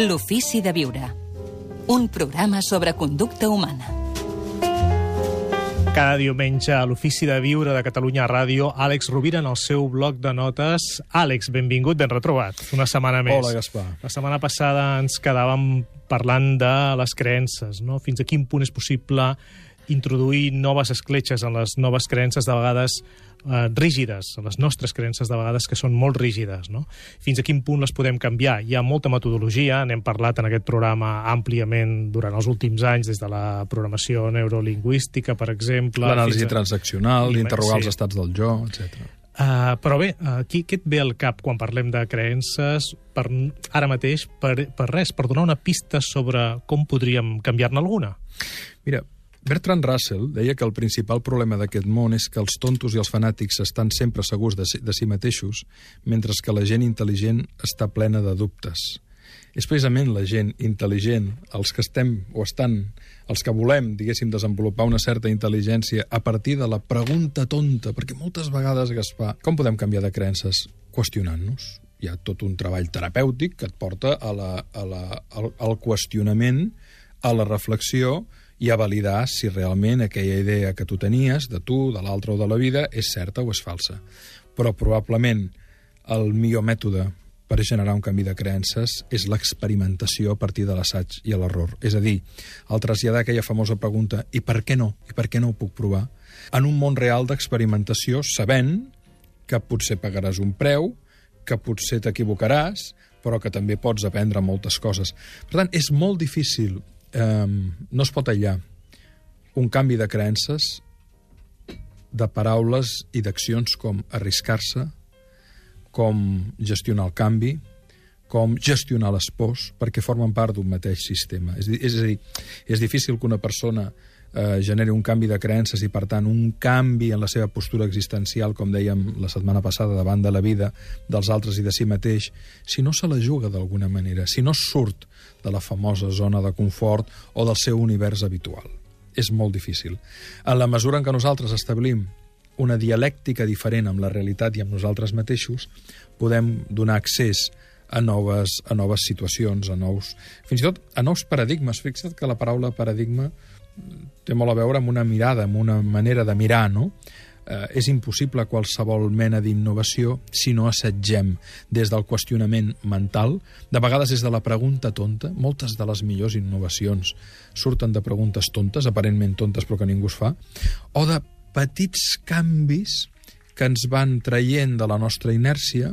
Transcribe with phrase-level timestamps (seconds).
[0.00, 1.02] L'ofici de viure.
[1.92, 3.84] Un programa sobre conducta humana.
[5.92, 10.16] Cada diumenge a l'Ofici de Viure de Catalunya Ràdio, Àlex Rovira en el seu bloc
[10.24, 11.02] de notes.
[11.12, 12.62] Àlex, benvingut, ben retrobat.
[12.72, 13.42] Una setmana més.
[13.42, 13.84] Hola, Gaspar.
[14.00, 18.00] La setmana passada ens quedàvem parlant de les creences, no?
[18.00, 19.34] Fins a quin punt és possible
[19.92, 23.02] introduir noves escletxes en les noves creences, de vegades
[23.44, 26.70] eh, rígides, les nostres creences de vegades que són molt rígides.
[26.72, 26.86] No?
[27.22, 28.60] Fins a quin punt les podem canviar?
[28.64, 33.20] Hi ha molta metodologia, n'hem parlat en aquest programa àmpliament durant els últims anys, des
[33.20, 36.08] de la programació neurolingüística, per exemple...
[36.08, 37.84] L'anàlisi a- transaccional, d'interrogar sí.
[37.84, 39.00] els estats del jo, etc.
[39.40, 43.24] Uh, però bé, uh, qui, què et ve al cap quan parlem de creences per,
[43.72, 48.10] ara mateix, per, per res, per donar una pista sobre com podríem canviar-ne alguna?
[48.84, 49.00] Mira,
[49.40, 53.08] Bertrand Russell deia que el principal problema d'aquest món és que els tontos i els
[53.10, 55.64] fanàtics estan sempre segurs de si, de si mateixos,
[56.04, 59.00] mentre que la gent intel·ligent està plena de dubtes.
[59.56, 62.76] És precisament la gent intel·ligent, els que estem o estan,
[63.32, 68.18] els que volem, diguéssim, desenvolupar una certa intel·ligència a partir de la pregunta tonta, perquè
[68.18, 70.66] moltes vegades, Gaspar, com podem canviar de creences?
[70.94, 71.80] Qüestionant-nos.
[72.00, 75.02] Hi ha tot un treball terapèutic que et porta a la, a la,
[75.36, 76.68] al, al qüestionament,
[77.22, 78.22] a la reflexió
[78.60, 82.38] i a validar si realment aquella idea que tu tenies, de tu, de l'altre o
[82.38, 83.96] de la vida, és certa o és falsa.
[84.56, 85.46] Però probablement
[86.12, 87.06] el millor mètode
[87.50, 91.72] per generar un canvi de creences és l'experimentació a partir de l'assaig i l'error.
[91.82, 92.20] És a dir,
[92.70, 94.92] el traslladar aquella famosa pregunta i per què no?
[95.10, 96.04] I per què no ho puc provar?
[96.54, 98.84] En un món real d'experimentació, sabent
[99.50, 100.92] que potser pagaràs un preu,
[101.42, 102.92] que potser t'equivocaràs,
[103.24, 105.10] però que també pots aprendre moltes coses.
[105.50, 106.78] Per tant, és molt difícil,
[107.12, 108.58] eh, no es pot aïllar
[109.60, 110.80] un canvi de creences
[112.10, 114.86] de paraules i d'accions com arriscar-se,
[115.94, 116.22] com
[116.58, 117.56] gestionar el canvi,
[118.30, 121.56] com gestionar les pors, perquè formen part d'un mateix sistema.
[121.58, 122.18] És, és a dir,
[122.70, 123.88] és difícil que una persona
[124.34, 127.86] eh, generi un canvi de creences i, per tant, un canvi en la seva postura
[127.88, 130.72] existencial, com dèiem la setmana passada, davant de la vida,
[131.08, 132.30] dels altres i de si mateix,
[132.66, 135.06] si no se la juga d'alguna manera, si no surt
[135.42, 138.68] de la famosa zona de confort o del seu univers habitual.
[139.16, 139.98] És molt difícil.
[140.46, 142.06] En la mesura en què nosaltres establim
[142.60, 145.66] una dialèctica diferent amb la realitat i amb nosaltres mateixos,
[146.20, 147.48] podem donar accés
[147.90, 150.12] a noves, a noves situacions, a nous,
[150.46, 151.80] fins i tot a nous paradigmes.
[151.82, 153.30] Fixa't que la paraula paradigma
[154.24, 156.90] té molt a veure amb una mirada, amb una manera de mirar, no?
[157.50, 161.32] Eh, és impossible qualsevol mena d'innovació si no assetgem
[161.72, 163.40] des del qüestionament mental,
[163.72, 167.14] de vegades des de la pregunta tonta, moltes de les millors innovacions
[167.58, 170.34] surten de preguntes tontes, aparentment tontes però que ningú es fa,
[170.94, 171.18] o de
[171.56, 173.08] petits canvis
[173.58, 175.90] que ens van traient de la nostra inèrcia,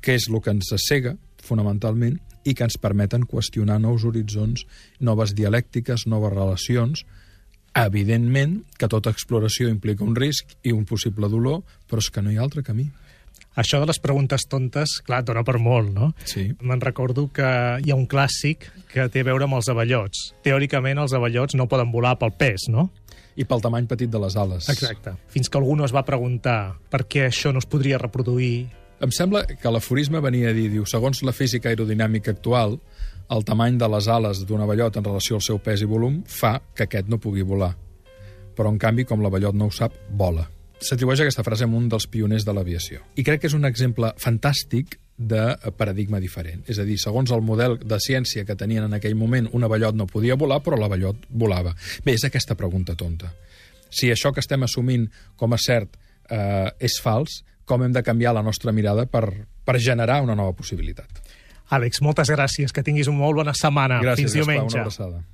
[0.00, 2.16] que és el que ens cega, fonamentalment,
[2.46, 4.62] i que ens permeten qüestionar nous horitzons,
[5.00, 7.02] noves dialèctiques, noves relacions.
[7.76, 12.32] Evidentment que tota exploració implica un risc i un possible dolor, però és que no
[12.32, 12.86] hi ha altre camí.
[13.56, 16.10] Això de les preguntes tontes, clar, dona per molt, no?
[16.28, 16.50] Sí.
[16.60, 17.46] Me'n recordo que
[17.80, 20.26] hi ha un clàssic que té a veure amb els avellots.
[20.44, 22.90] Teòricament, els avellots no poden volar pel pes, no?
[23.36, 24.68] I pel tamany petit de les ales.
[24.72, 25.14] Exacte.
[25.32, 28.68] Fins que algú no es va preguntar per què això no es podria reproduir.
[28.96, 32.78] Em sembla que l'aforisme venia a dir, diu, segons la física aerodinàmica actual,
[33.28, 36.54] el tamany de les ales d'un avellot en relació al seu pes i volum fa
[36.72, 37.74] que aquest no pugui volar.
[38.56, 40.46] Però, en canvi, com l'avellot no ho sap, vola.
[40.80, 43.02] S'atribueix aquesta frase a un dels pioners de l'aviació.
[43.20, 45.42] I crec que és un exemple fantàstic de
[45.76, 46.62] paradigma diferent.
[46.68, 49.96] És a dir, segons el model de ciència que tenien en aquell moment, un avellot
[49.96, 51.74] no podia volar, però l'avellot volava.
[52.04, 53.32] Bé, és aquesta pregunta tonta.
[53.92, 55.04] Si això que estem assumint
[55.36, 55.96] com a cert
[56.30, 59.26] eh, és fals, com hem de canviar la nostra mirada per,
[59.66, 61.22] per generar una nova possibilitat.
[61.74, 63.98] Àlex, moltes gràcies, que tinguis una molt bona setmana.
[64.04, 64.76] Gràcies, Fins Gaspar, diumenge.
[64.76, 65.24] una abraçada.